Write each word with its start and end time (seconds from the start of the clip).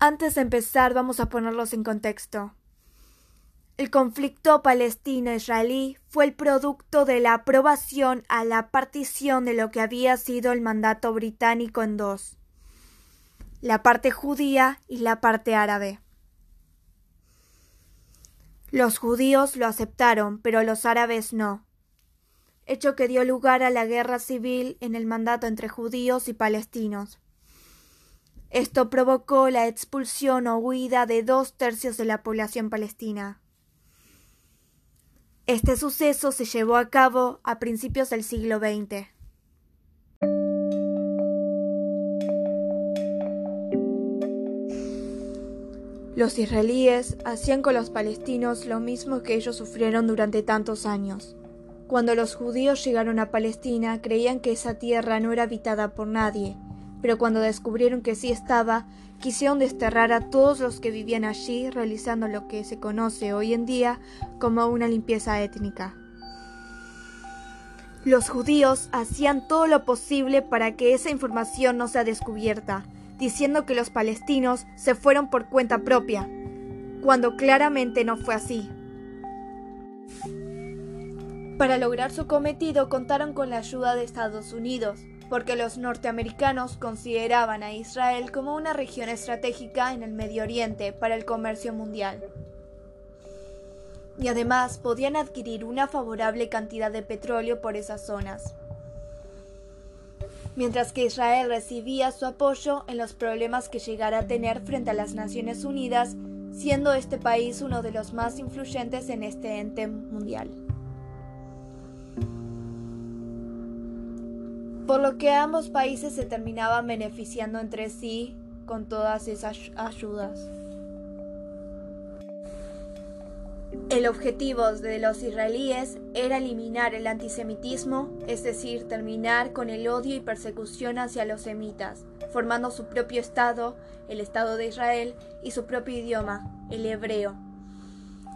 Antes 0.00 0.36
de 0.36 0.42
empezar, 0.42 0.94
vamos 0.94 1.18
a 1.18 1.28
ponerlos 1.28 1.72
en 1.72 1.82
contexto. 1.82 2.54
El 3.76 3.90
conflicto 3.90 4.62
palestino-israelí 4.62 5.98
fue 6.08 6.24
el 6.24 6.34
producto 6.34 7.04
de 7.04 7.18
la 7.18 7.34
aprobación 7.34 8.22
a 8.28 8.44
la 8.44 8.70
partición 8.70 9.44
de 9.44 9.54
lo 9.54 9.70
que 9.70 9.80
había 9.80 10.16
sido 10.16 10.52
el 10.52 10.60
mandato 10.60 11.12
británico 11.12 11.82
en 11.82 11.96
dos, 11.96 12.38
la 13.60 13.82
parte 13.82 14.12
judía 14.12 14.80
y 14.86 14.98
la 14.98 15.20
parte 15.20 15.56
árabe. 15.56 16.00
Los 18.70 18.98
judíos 18.98 19.56
lo 19.56 19.66
aceptaron, 19.66 20.38
pero 20.38 20.62
los 20.62 20.84
árabes 20.84 21.32
no, 21.32 21.64
hecho 22.66 22.94
que 22.94 23.08
dio 23.08 23.24
lugar 23.24 23.64
a 23.64 23.70
la 23.70 23.86
guerra 23.86 24.20
civil 24.20 24.76
en 24.80 24.94
el 24.94 25.06
mandato 25.06 25.48
entre 25.48 25.68
judíos 25.68 26.28
y 26.28 26.34
palestinos. 26.34 27.18
Esto 28.50 28.88
provocó 28.88 29.50
la 29.50 29.66
expulsión 29.66 30.46
o 30.46 30.56
huida 30.58 31.04
de 31.04 31.22
dos 31.22 31.54
tercios 31.54 31.96
de 31.96 32.06
la 32.06 32.22
población 32.22 32.70
palestina. 32.70 33.42
Este 35.46 35.76
suceso 35.76 36.32
se 36.32 36.44
llevó 36.44 36.76
a 36.76 36.88
cabo 36.88 37.40
a 37.42 37.58
principios 37.58 38.10
del 38.10 38.24
siglo 38.24 38.58
XX. 38.58 39.06
Los 46.16 46.38
israelíes 46.38 47.16
hacían 47.24 47.62
con 47.62 47.74
los 47.74 47.90
palestinos 47.90 48.66
lo 48.66 48.80
mismo 48.80 49.22
que 49.22 49.34
ellos 49.34 49.56
sufrieron 49.56 50.06
durante 50.06 50.42
tantos 50.42 50.84
años. 50.84 51.36
Cuando 51.86 52.14
los 52.14 52.34
judíos 52.34 52.84
llegaron 52.84 53.18
a 53.18 53.30
Palestina 53.30 54.02
creían 54.02 54.40
que 54.40 54.52
esa 54.52 54.74
tierra 54.74 55.20
no 55.20 55.32
era 55.32 55.44
habitada 55.44 55.94
por 55.94 56.08
nadie, 56.08 56.56
pero 57.00 57.18
cuando 57.18 57.40
descubrieron 57.40 58.02
que 58.02 58.14
sí 58.14 58.30
estaba, 58.30 58.86
quisieron 59.20 59.58
desterrar 59.58 60.12
a 60.12 60.30
todos 60.30 60.60
los 60.60 60.80
que 60.80 60.90
vivían 60.90 61.24
allí, 61.24 61.70
realizando 61.70 62.28
lo 62.28 62.48
que 62.48 62.64
se 62.64 62.78
conoce 62.78 63.32
hoy 63.32 63.54
en 63.54 63.66
día 63.66 64.00
como 64.38 64.66
una 64.66 64.88
limpieza 64.88 65.40
étnica. 65.42 65.94
Los 68.04 68.28
judíos 68.30 68.88
hacían 68.92 69.46
todo 69.48 69.66
lo 69.66 69.84
posible 69.84 70.40
para 70.40 70.76
que 70.76 70.94
esa 70.94 71.10
información 71.10 71.76
no 71.76 71.88
sea 71.88 72.04
descubierta, 72.04 72.84
diciendo 73.18 73.66
que 73.66 73.74
los 73.74 73.90
palestinos 73.90 74.66
se 74.76 74.94
fueron 74.94 75.28
por 75.28 75.48
cuenta 75.48 75.78
propia, 75.78 76.28
cuando 77.02 77.36
claramente 77.36 78.04
no 78.04 78.16
fue 78.16 78.34
así. 78.34 78.70
Para 81.58 81.76
lograr 81.76 82.12
su 82.12 82.28
cometido 82.28 82.88
contaron 82.88 83.32
con 83.32 83.50
la 83.50 83.58
ayuda 83.58 83.96
de 83.96 84.04
Estados 84.04 84.52
Unidos, 84.52 85.00
porque 85.28 85.56
los 85.56 85.76
norteamericanos 85.78 86.76
consideraban 86.76 87.62
a 87.62 87.72
Israel 87.72 88.32
como 88.32 88.54
una 88.54 88.72
región 88.72 89.08
estratégica 89.08 89.92
en 89.92 90.02
el 90.02 90.12
Medio 90.12 90.42
Oriente 90.42 90.92
para 90.92 91.14
el 91.14 91.24
comercio 91.24 91.72
mundial. 91.72 92.22
Y 94.18 94.28
además 94.28 94.78
podían 94.78 95.16
adquirir 95.16 95.64
una 95.64 95.86
favorable 95.86 96.48
cantidad 96.48 96.90
de 96.90 97.02
petróleo 97.02 97.60
por 97.60 97.76
esas 97.76 98.04
zonas. 98.04 98.54
Mientras 100.56 100.92
que 100.92 101.04
Israel 101.04 101.48
recibía 101.48 102.10
su 102.10 102.26
apoyo 102.26 102.84
en 102.88 102.98
los 102.98 103.12
problemas 103.12 103.68
que 103.68 103.78
llegara 103.78 104.20
a 104.20 104.26
tener 104.26 104.60
frente 104.60 104.90
a 104.90 104.94
las 104.94 105.14
Naciones 105.14 105.64
Unidas, 105.64 106.16
siendo 106.52 106.92
este 106.92 107.18
país 107.18 107.60
uno 107.60 107.82
de 107.82 107.92
los 107.92 108.12
más 108.12 108.40
influyentes 108.40 109.08
en 109.08 109.22
este 109.22 109.60
ente 109.60 109.86
mundial. 109.86 110.67
Por 114.88 115.02
lo 115.02 115.18
que 115.18 115.30
ambos 115.30 115.68
países 115.68 116.14
se 116.14 116.24
terminaban 116.24 116.86
beneficiando 116.86 117.60
entre 117.60 117.90
sí 117.90 118.34
con 118.64 118.86
todas 118.86 119.28
esas 119.28 119.58
ayudas. 119.76 120.48
El 123.90 124.06
objetivo 124.06 124.72
de 124.72 124.98
los 124.98 125.22
israelíes 125.22 125.98
era 126.14 126.38
eliminar 126.38 126.94
el 126.94 127.06
antisemitismo, 127.06 128.08
es 128.26 128.42
decir, 128.42 128.88
terminar 128.88 129.52
con 129.52 129.68
el 129.68 129.86
odio 129.88 130.16
y 130.16 130.20
persecución 130.20 130.98
hacia 130.98 131.26
los 131.26 131.42
semitas, 131.42 132.06
formando 132.32 132.70
su 132.70 132.86
propio 132.86 133.20
Estado, 133.20 133.76
el 134.08 134.20
Estado 134.20 134.56
de 134.56 134.68
Israel, 134.68 135.14
y 135.42 135.50
su 135.50 135.66
propio 135.66 135.98
idioma, 135.98 136.50
el 136.70 136.86
hebreo. 136.86 137.34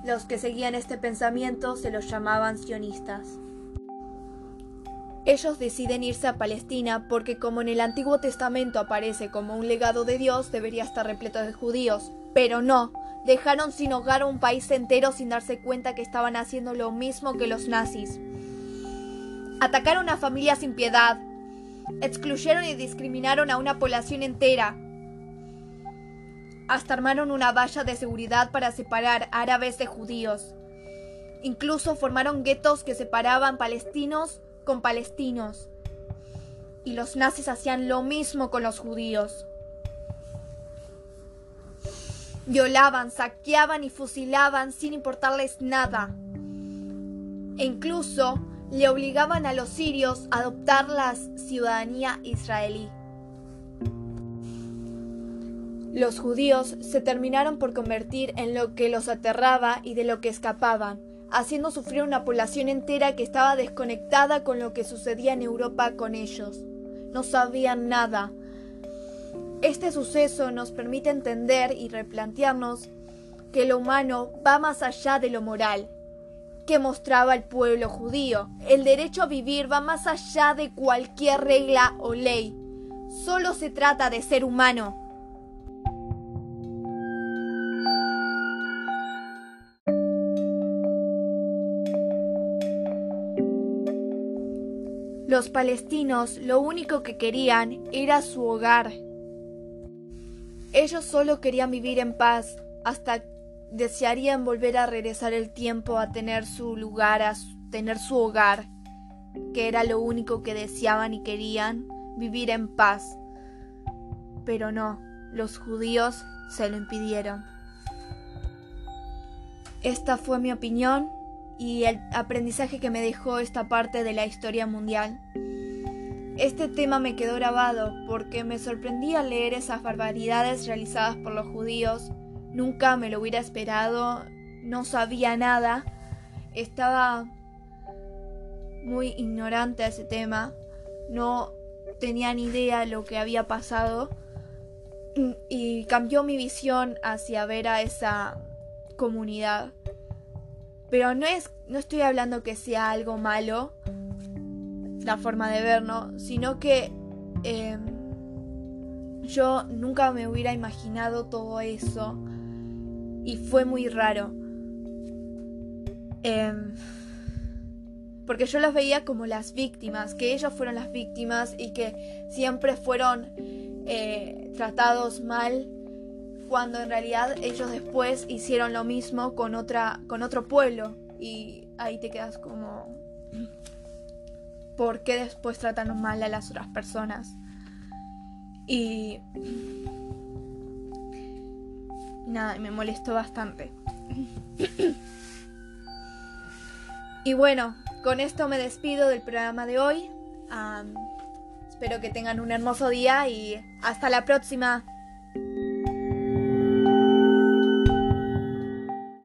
Los 0.05 0.27
que 0.27 0.37
seguían 0.37 0.75
este 0.75 0.99
pensamiento 0.99 1.77
se 1.77 1.91
los 1.91 2.11
llamaban 2.11 2.59
sionistas. 2.59 3.39
Ellos 5.25 5.61
deciden 5.61 6.03
irse 6.03 6.27
a 6.27 6.37
Palestina 6.37 7.07
porque 7.09 7.39
como 7.39 7.61
en 7.61 7.69
el 7.69 7.81
Antiguo 7.81 8.19
Testamento 8.19 8.81
aparece 8.81 9.31
como 9.31 9.57
un 9.57 9.69
legado 9.69 10.05
de 10.05 10.19
Dios, 10.19 10.51
debería 10.51 10.83
estar 10.83 11.07
repleto 11.07 11.41
de 11.41 11.53
judíos. 11.53 12.11
Pero 12.35 12.61
no, 12.61 12.93
dejaron 13.25 13.71
sin 13.71 13.93
hogar 13.93 14.23
a 14.23 14.27
un 14.27 14.41
país 14.41 14.69
entero 14.73 15.13
sin 15.13 15.29
darse 15.29 15.63
cuenta 15.63 15.95
que 15.95 16.03
estaban 16.03 16.35
haciendo 16.35 16.75
lo 16.75 16.91
mismo 16.91 17.35
que 17.35 17.47
los 17.47 17.69
nazis. 17.69 18.19
Atacaron 19.61 20.09
a 20.09 20.17
familias 20.17 20.59
sin 20.59 20.75
piedad, 20.75 21.21
excluyeron 22.01 22.65
y 22.65 22.75
discriminaron 22.75 23.49
a 23.53 23.59
una 23.59 23.79
población 23.79 24.25
entera. 24.25 24.77
Hasta 26.67 26.95
armaron 26.95 27.31
una 27.31 27.53
valla 27.53 27.85
de 27.85 27.95
seguridad 27.95 28.51
para 28.51 28.73
separar 28.73 29.29
árabes 29.31 29.79
de 29.79 29.87
judíos. 29.87 30.57
Incluso 31.45 31.95
formaron 31.95 32.43
guetos 32.43 32.83
que 32.83 32.97
separaban 32.97 33.57
palestinos 33.57 34.41
con 34.65 34.81
palestinos. 34.81 35.69
Y 36.85 36.95
los 36.95 37.17
nazis 37.17 37.49
hacían 37.49 37.89
lo 37.89 38.03
mismo 38.03 38.51
con 38.51 38.63
los 38.63 38.79
judíos. 38.79 39.47
Violaban, 42.47 43.11
saqueaban 43.11 43.85
y 43.85 43.91
fusilaban 43.91 44.73
sin 44.73 44.93
importarles 44.93 45.61
nada. 45.61 46.11
E 47.59 47.65
incluso 47.65 48.41
le 48.73 48.89
obligaban 48.89 49.47
a 49.47 49.53
los 49.53 49.69
sirios 49.69 50.27
a 50.31 50.39
adoptar 50.39 50.89
la 50.89 51.15
ciudadanía 51.15 52.19
israelí. 52.23 52.89
Los 55.93 56.21
judíos 56.21 56.77
se 56.81 57.03
terminaron 57.03 57.59
por 57.59 57.75
convertir 57.75 58.33
en 58.37 58.55
lo 58.55 58.75
que 58.75 58.89
los 58.89 59.09
aterraba 59.09 59.81
y 59.85 59.93
de 59.93 60.05
lo 60.05 60.23
que 60.23 60.31
escapaban, 60.31 61.01
haciendo 61.33 61.71
sufrir 61.71 62.03
una 62.03 62.25
población 62.25 62.69
entera 62.69 63.17
que 63.17 63.23
estaba 63.23 63.57
desconectada 63.57 64.45
con 64.45 64.59
lo 64.59 64.73
que 64.73 64.85
sucedía 64.85 65.33
en 65.33 65.43
Europa 65.43 65.93
con 65.97 66.15
ellos. 66.15 66.59
No 67.13 67.23
sabían 67.23 67.89
nada. 67.89 68.31
Este 69.63 69.93
suceso 69.93 70.51
nos 70.51 70.73
permite 70.73 71.11
entender 71.11 71.73
y 71.77 71.89
replantearnos 71.89 72.89
que 73.53 73.65
lo 73.65 73.79
humano 73.79 74.31
va 74.47 74.59
más 74.59 74.83
allá 74.83 75.19
de 75.19 75.31
lo 75.31 75.41
moral, 75.41 75.89
que 76.67 76.79
mostraba 76.79 77.35
el 77.35 77.45
pueblo 77.45 77.89
judío. 77.89 78.49
El 78.69 78.85
derecho 78.85 79.23
a 79.23 79.27
vivir 79.27 79.71
va 79.71 79.81
más 79.81 80.07
allá 80.07 80.55
de 80.55 80.71
cualquier 80.71 81.41
regla 81.43 81.95
o 81.99 82.15
ley. 82.15 82.57
Solo 83.25 83.55
se 83.55 83.71
trata 83.71 84.11
de 84.11 84.23
ser 84.23 84.45
humano. 84.45 85.02
Los 95.33 95.49
palestinos 95.49 96.37
lo 96.37 96.61
único 96.61 97.03
que 97.03 97.17
querían 97.17 97.85
era 97.91 98.21
su 98.21 98.45
hogar. 98.45 98.93
Ellos 100.75 101.07
solo 101.07 101.41
querían 101.41 101.71
vivir 101.71 102.01
en 102.01 102.15
paz 102.15 102.59
hasta 102.85 103.25
desearían 103.71 104.45
volver 104.45 104.77
a 104.77 104.85
regresar 104.85 105.33
el 105.33 105.49
tiempo 105.49 105.97
a 105.97 106.13
tener 106.13 106.45
su 106.45 106.77
lugar, 106.77 107.23
a 107.23 107.33
tener 107.71 107.99
su 107.99 108.19
hogar, 108.19 108.67
que 109.55 109.69
era 109.69 109.85
lo 109.85 110.01
único 110.01 110.43
que 110.43 110.53
deseaban 110.53 111.15
y 111.15 111.23
querían, 111.23 111.89
vivir 112.19 112.51
en 112.51 112.69
paz. 112.69 113.17
Pero 114.45 114.71
no, 114.71 115.01
los 115.33 115.57
judíos 115.57 116.27
se 116.51 116.69
lo 116.69 116.77
impidieron. 116.77 117.43
Esta 119.83 120.19
fue 120.19 120.39
mi 120.39 120.53
opinión 120.53 121.09
y 121.59 121.85
el 121.85 122.01
aprendizaje 122.13 122.81
que 122.81 122.91
me 122.91 123.01
dejó 123.01 123.39
esta 123.39 123.69
parte 123.69 124.05
de 124.05 124.13
la 124.13 124.27
historia 124.27 124.67
mundial. 124.67 125.21
Este 126.39 126.69
tema 126.69 126.99
me 126.99 127.15
quedó 127.15 127.35
grabado 127.35 127.93
porque 128.09 128.43
me 128.43 128.59
sorprendía 128.59 129.23
leer 129.23 129.55
esas 129.55 129.83
barbaridades 129.83 130.67
realizadas 130.67 131.17
por 131.17 131.35
los 131.35 131.47
judíos. 131.47 132.11
Nunca 132.53 132.97
me 132.97 133.11
lo 133.11 133.21
hubiera 133.21 133.39
esperado, 133.39 134.25
no 134.63 134.85
sabía 134.85 135.37
nada, 135.37 135.85
estaba 136.55 137.27
muy 138.85 139.09
ignorante 139.17 139.85
a 139.85 139.89
ese 139.89 140.05
tema, 140.05 140.55
no 141.09 141.53
tenía 142.01 142.35
ni 142.35 142.45
idea 142.45 142.81
de 142.81 142.87
lo 142.87 143.05
que 143.05 143.19
había 143.19 143.47
pasado 143.47 144.11
y 145.49 145.85
cambió 145.85 146.23
mi 146.23 146.37
visión 146.37 146.97
hacia 147.03 147.47
ver 147.47 147.69
a 147.69 147.83
esa 147.83 148.39
comunidad. 148.97 149.73
Pero 150.93 151.15
no 151.15 151.25
es, 151.25 151.51
no 151.69 151.79
estoy 151.79 152.03
hablando 152.03 152.43
que 152.43 152.55
sea 152.55 152.91
algo 152.91 153.17
malo 153.17 153.73
la 155.03 155.17
forma 155.17 155.51
de 155.51 155.63
ver, 155.63 155.83
¿no? 155.83 156.19
Sino 156.19 156.61
que 156.61 156.93
em, 157.45 159.23
Yo 159.23 159.65
nunca 159.65 160.13
me 160.13 160.29
hubiera 160.29 160.53
imaginado 160.53 161.25
todo 161.25 161.61
eso 161.61 162.19
y 163.25 163.39
fue 163.39 163.65
muy 163.65 163.89
raro. 163.89 164.35
Em, 166.25 166.75
porque 168.27 168.45
yo 168.45 168.61
los 168.61 168.75
veía 168.75 169.07
como 169.07 169.25
las 169.25 169.55
víctimas, 169.55 170.15
que 170.15 170.35
ellos 170.35 170.53
fueron 170.53 170.75
las 170.75 170.93
víctimas 170.93 171.55
y 171.57 171.73
que 171.73 172.27
siempre 172.29 172.77
fueron 172.77 173.31
eh, 173.87 174.53
tratados 174.59 175.23
mal 175.23 175.67
cuando 176.53 176.83
en 176.83 176.91
realidad 176.91 177.35
ellos 177.41 177.71
después 177.71 178.27
hicieron 178.29 178.75
lo 178.75 178.85
mismo 178.85 179.35
con 179.35 179.55
otra 179.55 180.01
con 180.07 180.23
otro 180.23 180.49
pueblo 180.49 180.95
y 181.19 181.67
ahí 181.79 181.99
te 181.99 182.11
quedas 182.11 182.37
como 182.37 182.95
¿por 184.77 185.03
qué 185.03 185.17
después 185.17 185.57
tratan 185.59 185.99
mal 186.03 186.23
a 186.23 186.29
las 186.29 186.51
otras 186.51 186.67
personas? 186.69 187.31
Y 188.67 189.21
nada, 192.27 192.59
me 192.59 192.71
molestó 192.71 193.15
bastante. 193.15 193.73
y 197.25 197.33
bueno, 197.33 197.77
con 198.05 198.21
esto 198.21 198.47
me 198.49 198.59
despido 198.59 199.09
del 199.09 199.23
programa 199.23 199.65
de 199.65 199.79
hoy. 199.79 200.11
espero 201.71 202.03
que 202.03 202.11
tengan 202.11 202.41
un 202.41 202.53
hermoso 202.53 202.91
día 202.91 203.27
y 203.27 203.59
hasta 203.81 204.11
la 204.11 204.27
próxima. 204.27 204.85